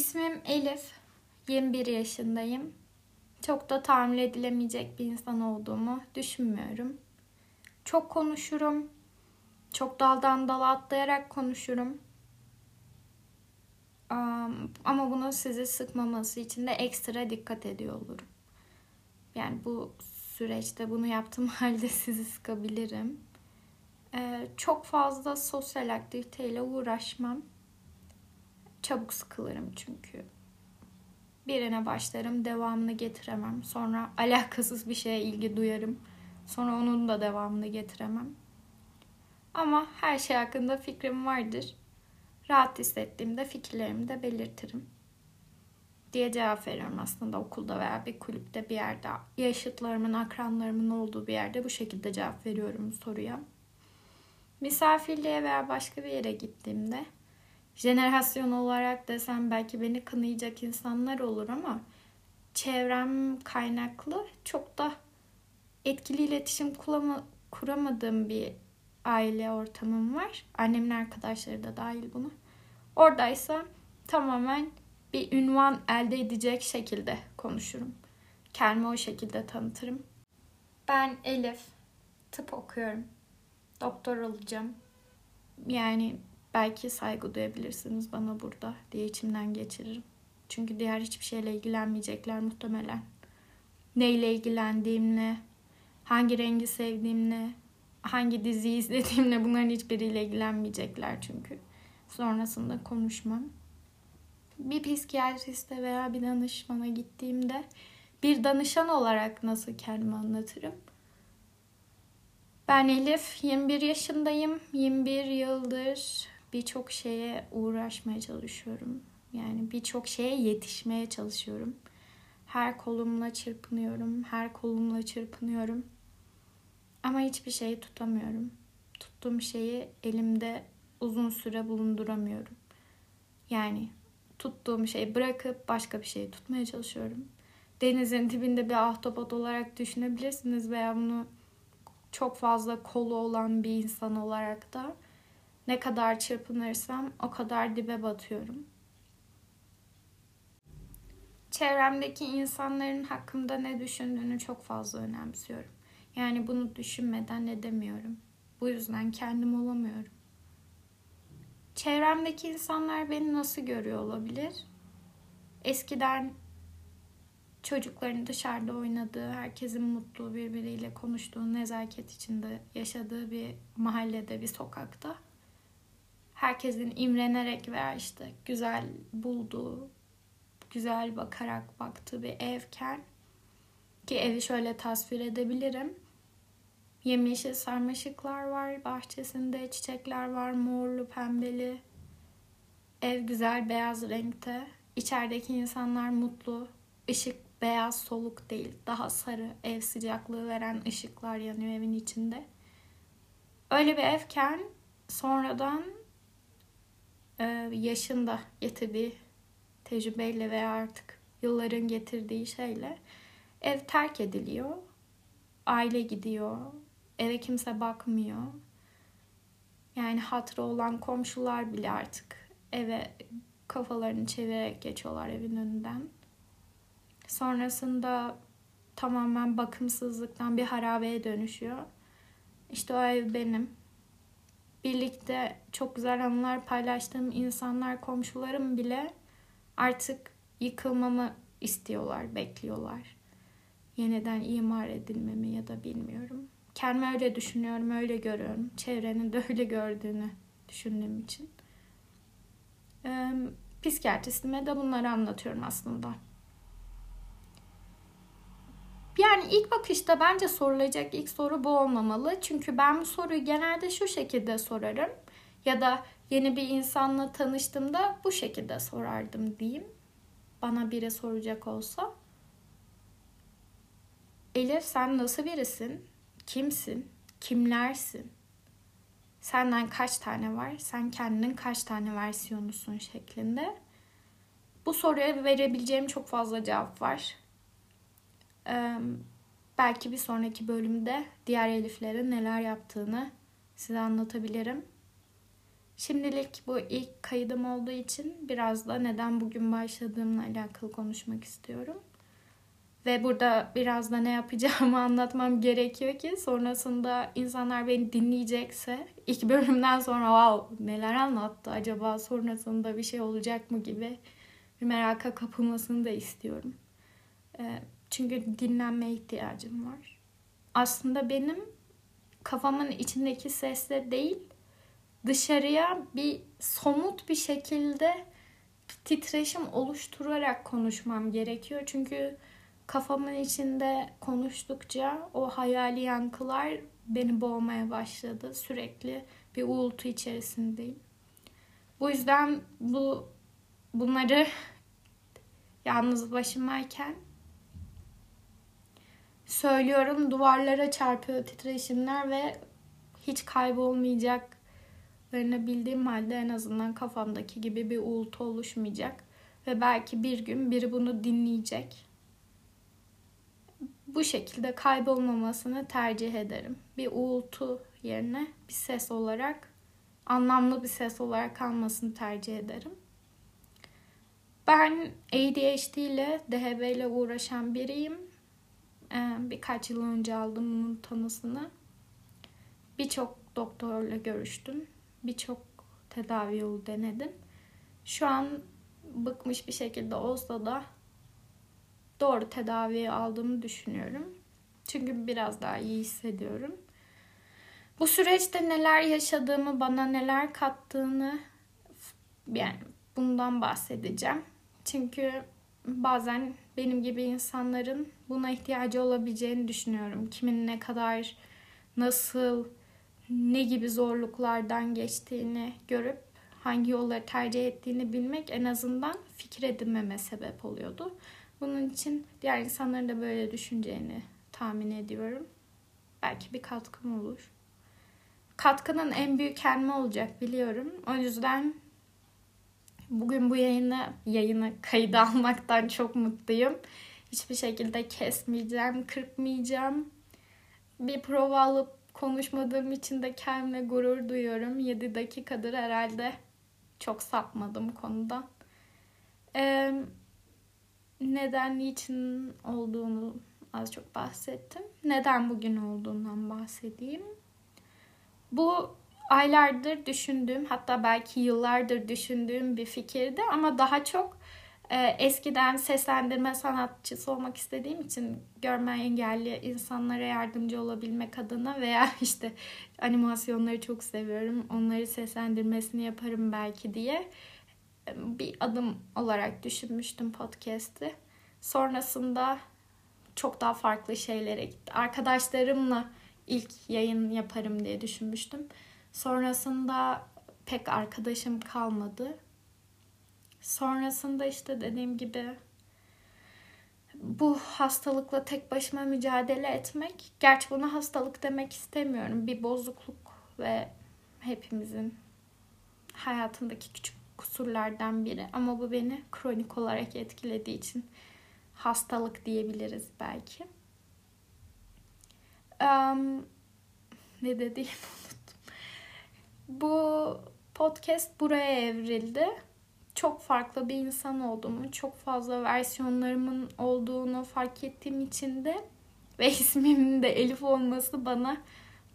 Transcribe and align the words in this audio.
İsmim 0.00 0.40
Elif. 0.44 0.92
21 1.48 1.86
yaşındayım. 1.86 2.74
Çok 3.46 3.70
da 3.70 3.82
tahammül 3.82 4.18
edilemeyecek 4.18 4.98
bir 4.98 5.04
insan 5.04 5.40
olduğumu 5.40 6.00
düşünmüyorum. 6.14 6.96
Çok 7.84 8.10
konuşurum. 8.10 8.88
Çok 9.72 10.00
daldan 10.00 10.48
dala 10.48 10.68
atlayarak 10.68 11.30
konuşurum. 11.30 11.98
Ama 14.84 15.10
bunu 15.10 15.32
sizi 15.32 15.66
sıkmaması 15.66 16.40
için 16.40 16.66
de 16.66 16.70
ekstra 16.70 17.30
dikkat 17.30 17.66
ediyor 17.66 18.02
olurum. 18.02 18.26
Yani 19.34 19.64
bu 19.64 19.94
süreçte 20.12 20.90
bunu 20.90 21.06
yaptığım 21.06 21.46
halde 21.58 21.88
sizi 21.88 22.24
sıkabilirim. 22.24 23.20
Ee, 24.14 24.48
çok 24.56 24.84
fazla 24.84 25.36
sosyal 25.36 25.94
aktiviteyle 25.94 26.62
uğraşmam. 26.62 27.42
Çabuk 28.90 29.12
sıkılırım 29.12 29.72
çünkü. 29.76 30.24
Birine 31.46 31.86
başlarım, 31.86 32.44
devamını 32.44 32.92
getiremem. 32.92 33.64
Sonra 33.64 34.10
alakasız 34.18 34.88
bir 34.88 34.94
şeye 34.94 35.22
ilgi 35.22 35.56
duyarım. 35.56 35.98
Sonra 36.46 36.74
onun 36.74 37.08
da 37.08 37.20
devamını 37.20 37.66
getiremem. 37.66 38.28
Ama 39.54 39.86
her 40.00 40.18
şey 40.18 40.36
hakkında 40.36 40.76
fikrim 40.76 41.26
vardır. 41.26 41.76
Rahat 42.50 42.78
hissettiğimde 42.78 43.44
fikirlerimi 43.44 44.08
de 44.08 44.22
belirtirim 44.22 44.86
diye 46.12 46.32
cevap 46.32 46.66
veriyorum 46.66 46.98
aslında 46.98 47.40
okulda 47.40 47.78
veya 47.78 48.02
bir 48.06 48.18
kulüpte 48.18 48.68
bir 48.68 48.74
yerde. 48.74 49.08
Yaşıtlarımın, 49.36 50.12
akranlarımın 50.12 50.90
olduğu 50.90 51.26
bir 51.26 51.32
yerde 51.32 51.64
bu 51.64 51.70
şekilde 51.70 52.12
cevap 52.12 52.46
veriyorum 52.46 52.92
soruya. 52.92 53.40
Misafirliğe 54.60 55.42
veya 55.42 55.68
başka 55.68 56.04
bir 56.04 56.10
yere 56.10 56.32
gittiğimde 56.32 57.04
jenerasyon 57.80 58.52
olarak 58.52 59.08
desem 59.08 59.50
belki 59.50 59.80
beni 59.80 60.04
kınayacak 60.04 60.62
insanlar 60.62 61.18
olur 61.18 61.48
ama 61.48 61.80
çevrem 62.54 63.40
kaynaklı 63.40 64.26
çok 64.44 64.78
da 64.78 64.92
etkili 65.84 66.22
iletişim 66.22 66.72
kuramadığım 67.50 68.28
bir 68.28 68.52
aile 69.04 69.50
ortamım 69.50 70.14
var. 70.14 70.46
Annemin 70.58 70.90
arkadaşları 70.90 71.64
da 71.64 71.76
dahil 71.76 72.12
bunu. 72.14 72.30
Oradaysa 72.96 73.64
tamamen 74.06 74.70
bir 75.12 75.32
ünvan 75.32 75.80
elde 75.88 76.20
edecek 76.20 76.62
şekilde 76.62 77.18
konuşurum. 77.36 77.94
Kendimi 78.52 78.86
o 78.86 78.96
şekilde 78.96 79.46
tanıtırım. 79.46 80.02
Ben 80.88 81.16
Elif. 81.24 81.60
Tıp 82.32 82.54
okuyorum. 82.54 83.04
Doktor 83.80 84.16
olacağım. 84.16 84.74
Yani 85.66 86.16
belki 86.54 86.90
saygı 86.90 87.34
duyabilirsiniz 87.34 88.12
bana 88.12 88.40
burada 88.40 88.74
diye 88.92 89.06
içimden 89.06 89.54
geçiririm. 89.54 90.02
Çünkü 90.48 90.80
diğer 90.80 91.00
hiçbir 91.00 91.24
şeyle 91.24 91.54
ilgilenmeyecekler 91.54 92.40
muhtemelen. 92.40 93.02
Neyle 93.96 94.34
ilgilendiğimle, 94.34 95.36
hangi 96.04 96.38
rengi 96.38 96.66
sevdiğimle, 96.66 97.50
hangi 98.02 98.44
diziyi 98.44 98.78
izlediğimle 98.78 99.44
bunların 99.44 99.70
hiçbiriyle 99.70 100.24
ilgilenmeyecekler 100.24 101.20
çünkü. 101.20 101.58
Sonrasında 102.08 102.84
konuşmam. 102.84 103.44
Bir 104.58 104.82
psikiyatriste 104.82 105.82
veya 105.82 106.12
bir 106.12 106.22
danışmana 106.22 106.86
gittiğimde 106.86 107.64
bir 108.22 108.44
danışan 108.44 108.88
olarak 108.88 109.42
nasıl 109.42 109.72
kendimi 109.78 110.14
anlatırım? 110.14 110.74
Ben 112.68 112.88
Elif, 112.88 113.44
21 113.44 113.80
yaşındayım. 113.80 114.60
21 114.72 115.24
yıldır 115.24 116.29
birçok 116.52 116.90
şeye 116.90 117.48
uğraşmaya 117.52 118.20
çalışıyorum. 118.20 119.02
Yani 119.32 119.70
birçok 119.70 120.08
şeye 120.08 120.36
yetişmeye 120.40 121.08
çalışıyorum. 121.08 121.76
Her 122.46 122.78
kolumla 122.78 123.32
çırpınıyorum, 123.32 124.22
her 124.22 124.52
kolumla 124.52 125.02
çırpınıyorum. 125.02 125.86
Ama 127.02 127.20
hiçbir 127.20 127.50
şeyi 127.50 127.80
tutamıyorum. 127.80 128.50
Tuttuğum 129.00 129.40
şeyi 129.40 129.88
elimde 130.02 130.64
uzun 131.00 131.28
süre 131.28 131.68
bulunduramıyorum. 131.68 132.56
Yani 133.50 133.88
tuttuğum 134.38 134.86
şeyi 134.86 135.14
bırakıp 135.14 135.68
başka 135.68 136.00
bir 136.00 136.06
şeyi 136.06 136.30
tutmaya 136.30 136.66
çalışıyorum. 136.66 137.24
Denizin 137.80 138.30
dibinde 138.30 138.68
bir 138.68 138.88
ahtapot 138.88 139.32
olarak 139.32 139.78
düşünebilirsiniz 139.78 140.70
veya 140.70 140.96
bunu 140.96 141.26
çok 142.12 142.36
fazla 142.36 142.82
kolu 142.82 143.14
olan 143.14 143.64
bir 143.64 143.70
insan 143.70 144.16
olarak 144.16 144.72
da 144.72 144.96
ne 145.70 145.80
kadar 145.80 146.18
çırpınırsam 146.18 147.12
o 147.22 147.30
kadar 147.30 147.76
dibe 147.76 148.02
batıyorum. 148.02 148.66
Çevremdeki 151.50 152.24
insanların 152.24 153.04
hakkımda 153.04 153.58
ne 153.58 153.80
düşündüğünü 153.80 154.38
çok 154.38 154.62
fazla 154.62 154.98
önemsiyorum. 154.98 155.70
Yani 156.16 156.46
bunu 156.46 156.76
düşünmeden 156.76 157.46
edemiyorum. 157.46 158.16
Bu 158.60 158.68
yüzden 158.68 159.10
kendim 159.10 159.62
olamıyorum. 159.62 160.12
Çevremdeki 161.74 162.48
insanlar 162.48 163.10
beni 163.10 163.32
nasıl 163.32 163.62
görüyor 163.62 163.98
olabilir? 163.98 164.54
Eskiden 165.64 166.32
çocukların 167.62 168.26
dışarıda 168.26 168.76
oynadığı, 168.76 169.30
herkesin 169.30 169.82
mutlu 169.82 170.34
birbiriyle 170.34 170.94
konuştuğu, 170.94 171.54
nezaket 171.54 172.12
içinde 172.12 172.62
yaşadığı 172.74 173.30
bir 173.30 173.54
mahallede, 173.76 174.40
bir 174.40 174.46
sokakta 174.46 175.29
herkesin 176.40 176.92
imrenerek 176.96 177.68
veya 177.68 177.94
işte 177.94 178.32
güzel 178.44 178.84
bulduğu, 179.12 179.88
güzel 180.70 181.16
bakarak 181.16 181.80
baktığı 181.80 182.22
bir 182.22 182.36
evken 182.40 183.00
ki 184.06 184.18
evi 184.18 184.42
şöyle 184.42 184.76
tasvir 184.76 185.20
edebilirim. 185.20 185.94
Yemyeşil 187.04 187.54
sarmaşıklar 187.54 188.44
var 188.44 188.84
bahçesinde, 188.84 189.70
çiçekler 189.70 190.32
var 190.32 190.50
morlu, 190.50 191.08
pembeli. 191.08 191.80
Ev 193.02 193.20
güzel 193.20 193.68
beyaz 193.68 194.08
renkte. 194.08 194.66
İçerideki 194.96 195.54
insanlar 195.54 196.08
mutlu. 196.08 196.68
Işık 197.08 197.62
beyaz 197.62 198.00
soluk 198.00 198.50
değil, 198.50 198.72
daha 198.86 199.10
sarı, 199.10 199.50
ev 199.64 199.80
sıcaklığı 199.80 200.48
veren 200.48 200.82
ışıklar 200.88 201.36
yanıyor 201.36 201.72
evin 201.72 201.92
içinde. 201.92 202.46
Öyle 203.70 203.96
bir 203.96 204.02
evken 204.02 204.60
sonradan 205.08 205.99
yaşında 207.72 208.40
getirdiği 208.60 209.12
tecrübeyle 209.84 210.50
veya 210.50 210.70
artık 210.70 211.20
yılların 211.42 211.88
getirdiği 211.88 212.46
şeyle 212.46 212.98
ev 213.62 213.78
terk 213.78 214.20
ediliyor. 214.20 214.76
Aile 215.66 216.00
gidiyor. 216.00 216.58
Eve 217.18 217.40
kimse 217.40 217.80
bakmıyor. 217.80 218.42
Yani 219.96 220.20
hatırı 220.20 220.62
olan 220.62 221.00
komşular 221.00 221.72
bile 221.72 221.90
artık 221.90 222.36
eve 222.72 223.10
kafalarını 223.68 224.26
çevirerek 224.26 224.82
geçiyorlar 224.82 225.28
evin 225.28 225.56
önünden. 225.56 226.02
Sonrasında 227.26 228.36
tamamen 228.96 229.56
bakımsızlıktan 229.56 230.56
bir 230.56 230.64
harabeye 230.64 231.24
dönüşüyor. 231.24 231.78
İşte 232.70 232.94
o 232.94 233.02
ev 233.02 233.34
benim 233.34 233.70
birlikte 234.84 235.56
çok 235.72 235.96
güzel 235.96 236.26
anılar 236.26 236.66
paylaştığım 236.66 237.30
insanlar, 237.32 238.00
komşularım 238.00 238.76
bile 238.76 239.14
artık 239.76 240.32
yıkılmamı 240.60 241.34
istiyorlar, 241.60 242.34
bekliyorlar. 242.34 243.16
Yeniden 243.96 244.40
imar 244.40 244.88
edilmemi 244.88 245.48
ya 245.48 245.66
da 245.66 245.84
bilmiyorum. 245.84 246.48
Kendimi 246.74 247.12
öyle 247.12 247.34
düşünüyorum, 247.34 247.90
öyle 247.90 248.16
görüyorum. 248.16 248.70
Çevrenin 248.76 249.32
de 249.32 249.44
öyle 249.48 249.64
gördüğünü 249.64 250.30
düşündüğüm 250.68 251.20
için. 251.20 251.50
Ee, 253.04 253.32
psikiyatristime 253.82 254.66
de 254.66 254.76
bunları 254.76 255.10
anlatıyorum 255.10 255.62
aslında. 255.64 256.14
Yani 259.20 259.44
ilk 259.50 259.70
bakışta 259.70 260.20
bence 260.20 260.48
sorulacak 260.48 261.14
ilk 261.14 261.28
soru 261.28 261.64
bu 261.64 261.78
olmamalı. 261.78 262.38
Çünkü 262.40 262.78
ben 262.78 263.00
bu 263.00 263.04
soruyu 263.04 263.44
genelde 263.44 263.90
şu 263.90 264.08
şekilde 264.08 264.58
sorarım. 264.58 265.10
Ya 265.64 265.80
da 265.80 266.04
yeni 266.30 266.56
bir 266.56 266.68
insanla 266.68 267.32
tanıştığımda 267.32 268.18
bu 268.24 268.32
şekilde 268.32 268.80
sorardım 268.80 269.58
diyeyim. 269.58 269.84
Bana 270.62 270.90
biri 270.90 271.10
soracak 271.10 271.66
olsa. 271.66 272.14
Elif 274.54 274.84
sen 274.84 275.18
nasıl 275.18 275.44
birisin? 275.44 276.06
Kimsin? 276.46 277.08
Kimlersin? 277.40 278.32
Senden 279.40 279.88
kaç 279.88 280.18
tane 280.18 280.56
var? 280.56 280.72
Sen 280.78 281.10
kendinin 281.10 281.54
kaç 281.54 281.84
tane 281.84 282.14
versiyonusun 282.14 282.98
şeklinde. 282.98 283.76
Bu 284.86 284.94
soruya 284.94 285.44
verebileceğim 285.44 286.06
çok 286.06 286.28
fazla 286.28 286.64
cevap 286.64 287.02
var. 287.02 287.39
Belki 289.78 290.12
bir 290.12 290.16
sonraki 290.16 290.68
bölümde 290.68 291.24
diğer 291.46 291.68
Eliflerin 291.68 292.30
neler 292.30 292.60
yaptığını 292.60 293.30
size 293.76 293.98
anlatabilirim. 293.98 294.84
Şimdilik 295.96 296.62
bu 296.66 296.80
ilk 296.80 297.22
kaydım 297.22 297.64
olduğu 297.64 297.90
için 297.90 298.36
biraz 298.48 298.88
da 298.88 298.94
neden 298.94 299.40
bugün 299.40 299.72
başladığımla 299.72 300.42
alakalı 300.42 300.92
konuşmak 300.92 301.44
istiyorum. 301.44 302.02
Ve 303.06 303.24
burada 303.24 303.72
biraz 303.74 304.12
da 304.12 304.16
ne 304.16 304.30
yapacağımı 304.30 304.98
anlatmam 305.04 305.60
gerekiyor 305.60 306.18
ki 306.18 306.36
sonrasında 306.36 307.30
insanlar 307.34 307.86
beni 307.86 308.12
dinleyecekse 308.12 309.08
ilk 309.26 309.42
bölümden 309.42 310.00
sonra 310.00 310.26
wow 310.26 310.84
neler 310.84 311.14
anlattı 311.14 311.70
acaba 311.70 312.18
sonrasında 312.18 312.96
bir 312.96 313.02
şey 313.02 313.20
olacak 313.20 313.70
mı 313.70 313.82
gibi 313.82 314.18
bir 314.80 314.86
meraka 314.86 315.34
kapılmasını 315.34 316.04
da 316.04 316.10
istiyorum. 316.10 316.74
Ee, 317.58 317.82
çünkü 318.10 318.58
dinlenmeye 318.58 319.12
ihtiyacım 319.12 319.86
var. 319.86 320.20
Aslında 320.74 321.28
benim 321.28 321.64
kafamın 322.44 322.90
içindeki 322.90 323.50
sesle 323.50 324.10
değil 324.10 324.38
dışarıya 325.26 326.02
bir 326.14 326.42
somut 326.60 327.28
bir 327.28 327.34
şekilde 327.34 328.26
titreşim 329.04 329.68
oluşturarak 329.72 330.64
konuşmam 330.64 331.32
gerekiyor. 331.32 331.82
Çünkü 331.86 332.36
kafamın 332.86 333.34
içinde 333.34 334.10
konuştukça 334.20 335.30
o 335.34 335.48
hayali 335.48 336.00
yankılar 336.00 336.68
beni 337.06 337.40
boğmaya 337.40 337.90
başladı. 337.90 338.54
Sürekli 338.54 339.24
bir 339.56 339.62
uğultu 339.62 340.08
içerisindeyim. 340.08 340.98
Bu 342.00 342.10
yüzden 342.10 342.60
bu 342.80 343.28
bunları 343.94 344.46
yalnız 345.84 346.32
başımayken 346.32 347.14
söylüyorum 349.50 350.30
duvarlara 350.30 350.90
çarpıyor 350.90 351.44
titreşimler 351.44 352.30
ve 352.30 352.60
hiç 353.22 353.44
kaybolmayacaklarını 353.44 355.66
bildiğim 355.66 356.06
halde 356.06 356.34
en 356.34 356.48
azından 356.48 356.94
kafamdaki 356.94 357.60
gibi 357.60 357.90
bir 357.90 357.98
uğultu 357.98 358.44
oluşmayacak 358.44 359.24
ve 359.66 359.80
belki 359.80 360.22
bir 360.22 360.38
gün 360.38 360.70
biri 360.70 360.92
bunu 360.92 361.24
dinleyecek 361.24 362.10
bu 364.14 364.24
şekilde 364.24 364.74
kaybolmamasını 364.74 365.88
tercih 365.88 366.34
ederim. 366.34 366.78
Bir 366.96 367.08
uğultu 367.12 367.82
yerine 368.02 368.46
bir 368.68 368.72
ses 368.72 369.10
olarak, 369.10 369.74
anlamlı 370.26 370.82
bir 370.82 370.88
ses 370.88 371.20
olarak 371.20 371.56
kalmasını 371.56 372.14
tercih 372.14 372.58
ederim. 372.58 372.92
Ben 374.66 375.10
ADHD 375.32 375.96
ile 375.96 376.40
DHB 376.50 376.96
ile 376.96 377.06
uğraşan 377.06 377.74
biriyim. 377.74 378.29
Ee, 379.12 379.36
birkaç 379.40 379.90
yıl 379.90 380.02
önce 380.02 380.34
aldım 380.34 380.64
bunun 380.64 380.96
tanısını. 380.96 381.70
Birçok 382.98 383.56
doktorla 383.56 384.16
görüştüm. 384.16 384.86
Birçok 385.22 385.66
tedavi 386.10 386.58
yolu 386.58 386.86
denedim. 386.86 387.32
Şu 388.04 388.26
an 388.26 388.48
bıkmış 389.14 389.68
bir 389.68 389.72
şekilde 389.72 390.14
olsa 390.14 390.66
da 390.66 390.84
doğru 392.20 392.50
tedaviyi 392.50 393.10
aldığımı 393.10 393.62
düşünüyorum. 393.62 394.38
Çünkü 394.86 395.26
biraz 395.26 395.62
daha 395.62 395.78
iyi 395.78 396.00
hissediyorum. 396.00 396.76
Bu 397.98 398.06
süreçte 398.06 398.68
neler 398.68 399.02
yaşadığımı, 399.02 399.80
bana 399.80 400.06
neler 400.06 400.52
kattığını 400.52 401.40
yani 402.52 402.78
bundan 403.16 403.60
bahsedeceğim. 403.60 404.44
Çünkü 404.84 405.32
bazen 405.96 406.54
benim 406.76 407.02
gibi 407.02 407.22
insanların 407.22 408.08
buna 408.28 408.50
ihtiyacı 408.50 409.02
olabileceğini 409.02 409.68
düşünüyorum. 409.68 410.30
Kimin 410.30 410.66
ne 410.66 410.78
kadar, 410.78 411.36
nasıl, 411.96 412.68
ne 413.30 413.62
gibi 413.62 413.90
zorluklardan 413.90 414.94
geçtiğini 414.94 415.72
görüp 415.88 416.18
hangi 416.60 416.90
yolları 416.90 417.26
tercih 417.26 417.66
ettiğini 417.66 418.12
bilmek 418.12 418.50
en 418.50 418.64
azından 418.64 419.16
fikir 419.36 419.62
edinmeme 419.62 420.18
sebep 420.18 420.64
oluyordu. 420.64 421.14
Bunun 421.60 421.90
için 421.90 422.26
diğer 422.42 422.60
insanların 422.60 423.08
da 423.08 423.20
böyle 423.20 423.50
düşüneceğini 423.50 424.22
tahmin 424.52 424.90
ediyorum. 424.90 425.46
Belki 426.22 426.52
bir 426.52 426.62
katkım 426.62 427.20
olur. 427.20 427.50
Katkının 428.56 429.10
en 429.10 429.38
büyük 429.38 429.56
kendime 429.56 429.92
olacak 429.92 430.40
biliyorum. 430.40 430.92
O 431.06 431.14
yüzden 431.14 431.74
bugün 433.10 433.50
bu 433.50 433.56
yayını 433.56 434.12
yayını 434.26 434.72
kayıda 434.82 435.20
almaktan 435.30 435.88
çok 435.88 436.14
mutluyum. 436.14 436.78
Hiçbir 437.32 437.54
şekilde 437.54 438.08
kesmeyeceğim, 438.08 439.06
kırpmayacağım. 439.06 440.10
Bir 441.00 441.22
prova 441.22 441.60
alıp 441.60 442.14
konuşmadığım 442.14 442.92
için 442.92 443.22
de 443.22 443.34
kendime 443.34 443.82
gurur 443.82 444.28
duyuyorum. 444.28 444.78
7 444.78 445.14
dakikadır 445.14 445.74
herhalde 445.74 446.32
çok 446.98 447.22
sapmadım 447.22 447.92
konuda. 447.92 448.44
Ee, 449.56 449.94
neden, 451.20 451.78
niçin 451.78 452.52
olduğunu 452.64 453.36
az 453.72 453.92
çok 453.92 454.14
bahsettim. 454.14 454.82
Neden 455.04 455.50
bugün 455.50 455.76
olduğundan 455.76 456.50
bahsedeyim. 456.50 457.22
Bu 458.52 458.96
aylardır 459.30 460.06
düşündüğüm 460.06 460.64
hatta 460.64 461.02
belki 461.02 461.40
yıllardır 461.40 462.08
düşündüğüm 462.08 462.76
bir 462.76 462.86
fikirdi 462.86 463.42
ama 463.52 463.78
daha 463.78 464.04
çok 464.04 464.38
e, 464.90 465.16
eskiden 465.18 465.76
seslendirme 465.76 466.54
sanatçısı 466.54 467.32
olmak 467.32 467.56
istediğim 467.56 468.00
için 468.00 468.38
görme 468.62 468.92
engelli 468.92 469.56
insanlara 469.56 470.24
yardımcı 470.24 470.82
olabilmek 470.82 471.38
adına 471.38 471.80
veya 471.80 472.10
işte 472.20 472.52
animasyonları 473.02 473.80
çok 473.80 474.04
seviyorum. 474.04 474.66
Onları 474.70 475.06
seslendirmesini 475.06 476.02
yaparım 476.02 476.52
belki 476.52 476.94
diye 476.94 477.28
bir 478.16 478.56
adım 478.60 478.98
olarak 479.16 479.62
düşünmüştüm 479.62 480.32
podcast'i. 480.32 481.14
Sonrasında 481.60 482.58
çok 483.36 483.60
daha 483.60 483.74
farklı 483.74 484.16
şeylere 484.16 484.64
gitti. 484.64 484.92
Arkadaşlarımla 484.92 486.10
ilk 486.46 486.70
yayın 486.88 487.30
yaparım 487.30 487.84
diye 487.84 488.00
düşünmüştüm. 488.00 488.68
Sonrasında 489.12 490.22
pek 490.66 490.88
arkadaşım 490.88 491.60
kalmadı. 491.60 492.38
Sonrasında 493.60 494.46
işte 494.46 494.80
dediğim 494.80 495.18
gibi 495.18 495.56
bu 497.14 497.58
hastalıkla 497.58 498.44
tek 498.44 498.70
başıma 498.70 499.04
mücadele 499.04 499.68
etmek, 499.68 500.32
gerçi 500.40 500.70
buna 500.70 500.92
hastalık 500.92 501.42
demek 501.42 501.72
istemiyorum. 501.72 502.46
Bir 502.46 502.62
bozukluk 502.62 503.16
ve 503.58 503.88
hepimizin 504.40 505.14
hayatındaki 506.12 506.92
küçük 506.92 507.16
kusurlardan 507.36 508.24
biri 508.24 508.46
ama 508.52 508.78
bu 508.78 508.92
beni 508.92 509.22
kronik 509.32 509.78
olarak 509.78 510.16
etkilediği 510.16 510.78
için 510.78 511.06
hastalık 511.74 512.46
diyebiliriz 512.46 513.08
belki. 513.20 513.64
Um, 515.82 516.46
ne 517.42 517.54
unuttum. 517.54 518.19
Bu 519.70 520.36
podcast 520.74 521.40
buraya 521.40 521.88
evrildi. 521.88 522.46
Çok 523.14 523.42
farklı 523.42 523.88
bir 523.88 523.94
insan 523.94 524.40
olduğumu, 524.40 524.90
çok 524.92 525.16
fazla 525.16 525.62
versiyonlarımın 525.62 526.70
olduğunu 526.78 527.44
fark 527.44 527.84
ettiğim 527.84 528.20
için 528.20 528.64
de 528.64 528.84
ve 529.38 529.50
ismimin 529.50 530.22
de 530.22 530.28
Elif 530.28 530.62
olması 530.62 531.24
bana 531.24 531.56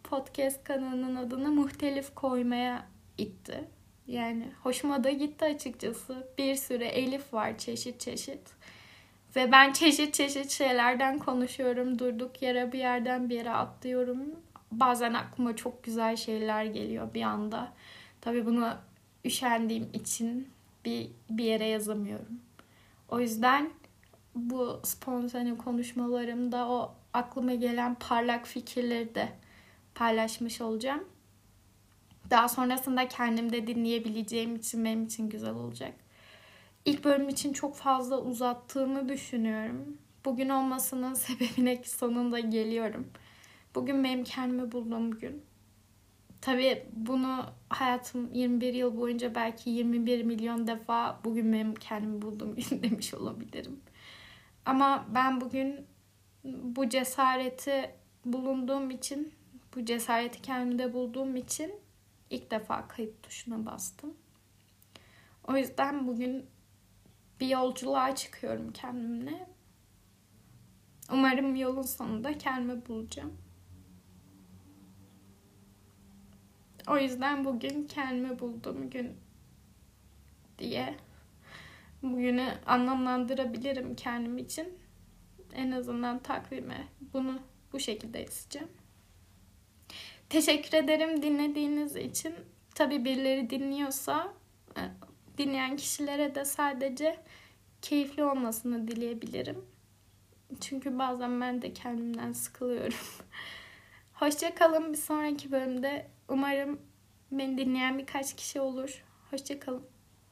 podcast 0.04 0.64
kanalının 0.64 1.16
adını 1.16 1.52
muhtelif 1.52 2.16
koymaya 2.16 2.86
itti. 3.18 3.64
Yani 4.08 4.48
hoşuma 4.64 5.04
da 5.04 5.10
gitti 5.10 5.46
açıkçası. 5.46 6.28
Bir 6.38 6.56
sürü 6.56 6.84
Elif 6.84 7.34
var 7.34 7.58
çeşit 7.58 8.00
çeşit. 8.00 8.42
Ve 9.36 9.52
ben 9.52 9.74
çeşit 9.74 10.14
çeşit 10.14 10.52
şeylerden 10.52 11.20
konuşuyorum. 11.20 12.00
Durduk 12.00 12.42
yere 12.42 12.72
bir 12.72 12.80
yerden 12.80 13.30
bir 13.30 13.36
yere 13.36 13.52
atlıyorum. 13.52 14.45
Bazen 14.72 15.14
aklıma 15.14 15.56
çok 15.56 15.84
güzel 15.84 16.16
şeyler 16.16 16.66
geliyor 16.66 17.14
bir 17.14 17.22
anda. 17.22 17.74
Tabii 18.22 18.46
bunu 18.46 18.74
üşendiğim 19.26 19.90
için 19.94 20.50
bir, 20.86 21.12
bir 21.30 21.44
yere 21.44 21.66
yazamıyorum. 21.66 22.40
O 23.10 23.20
yüzden 23.20 23.70
bu 24.36 24.80
spontane 24.84 25.58
konuşmalarımda 25.58 26.70
o 26.70 26.96
aklıma 27.14 27.54
gelen 27.54 27.96
parlak 27.96 28.46
fikirleri 28.46 29.16
de 29.16 29.30
paylaşmış 29.96 30.62
olacağım. 30.62 31.04
Daha 32.30 32.50
sonrasında 32.50 33.08
kendimde 33.08 33.68
dinleyebileceğim 33.68 34.56
için 34.56 34.86
benim 34.86 35.06
için 35.06 35.30
güzel 35.30 35.54
olacak. 35.54 35.94
İlk 36.86 37.04
bölüm 37.04 37.30
için 37.30 37.54
çok 37.54 37.76
fazla 37.76 38.22
uzattığımı 38.22 39.10
düşünüyorum. 39.10 39.98
Bugün 40.26 40.50
olmasının 40.50 41.14
sebebine 41.14 41.84
sonunda 41.84 42.40
geliyorum. 42.40 43.08
Bugün 43.76 44.04
benim 44.04 44.24
kendimi 44.24 44.72
bulduğum 44.72 45.12
gün. 45.12 45.46
Tabii 46.42 46.88
bunu 46.94 47.46
hayatım 47.70 48.34
21 48.34 48.74
yıl 48.74 48.98
boyunca 48.98 49.36
belki 49.36 49.70
21 49.70 50.24
milyon 50.24 50.68
defa 50.68 51.20
bugün 51.24 51.54
benim 51.54 51.76
kendimi 51.76 52.22
bulduğum 52.22 52.56
gün 52.56 52.84
demiş 52.84 53.14
olabilirim. 53.14 53.82
Ama 54.66 55.06
ben 55.16 55.42
bugün 55.42 55.88
bu 56.44 56.90
cesareti 56.90 57.92
bulunduğum 58.26 58.90
için, 58.90 59.34
bu 59.76 59.86
cesareti 59.86 60.42
kendimde 60.42 60.94
bulduğum 60.94 61.36
için 61.36 61.74
ilk 62.30 62.52
defa 62.52 62.88
kayıt 62.88 63.24
tuşuna 63.24 63.66
bastım. 63.66 64.14
O 65.48 65.58
yüzden 65.58 66.08
bugün 66.08 66.46
bir 67.40 67.48
yolculuğa 67.48 68.16
çıkıyorum 68.16 68.72
kendimle. 68.74 69.48
Umarım 71.12 71.56
yolun 71.56 71.82
sonunda 71.82 72.38
kendimi 72.38 72.88
bulacağım. 72.88 73.45
O 76.88 76.98
yüzden 76.98 77.46
bugün 77.46 77.88
kendimi 77.88 78.40
bulduğum 78.40 78.90
gün 78.90 79.18
diye 80.60 80.96
bugünü 82.04 82.54
anlamlandırabilirim 82.66 83.96
kendim 83.96 84.38
için. 84.38 84.78
En 85.54 85.72
azından 85.72 86.20
takvime 86.20 86.88
bunu 87.14 87.40
bu 87.74 87.80
şekilde 87.80 88.20
yazacağım. 88.20 88.70
Teşekkür 90.30 90.78
ederim 90.78 91.22
dinlediğiniz 91.22 91.96
için. 91.96 92.36
Tabii 92.76 93.06
birileri 93.06 93.50
dinliyorsa 93.50 94.34
e, 94.78 94.82
dinleyen 95.38 95.76
kişilere 95.76 96.36
de 96.36 96.46
sadece 96.46 97.20
keyifli 97.82 98.24
olmasını 98.24 98.88
dileyebilirim. 98.88 99.66
Çünkü 100.62 101.00
bazen 101.00 101.42
ben 101.42 101.62
de 101.62 101.74
kendimden 101.74 102.32
sıkılıyorum. 102.32 102.98
Hoşça 104.14 104.56
kalın 104.56 104.94
bir 104.94 104.98
sonraki 104.98 105.52
bölümde. 105.52 106.08
Umarım 106.28 106.80
beni 107.32 107.58
dinleyen 107.58 107.98
birkaç 107.98 108.36
kişi 108.36 108.62
olur. 108.62 109.04
Hoşça 109.32 109.60
kalın. 109.60 109.95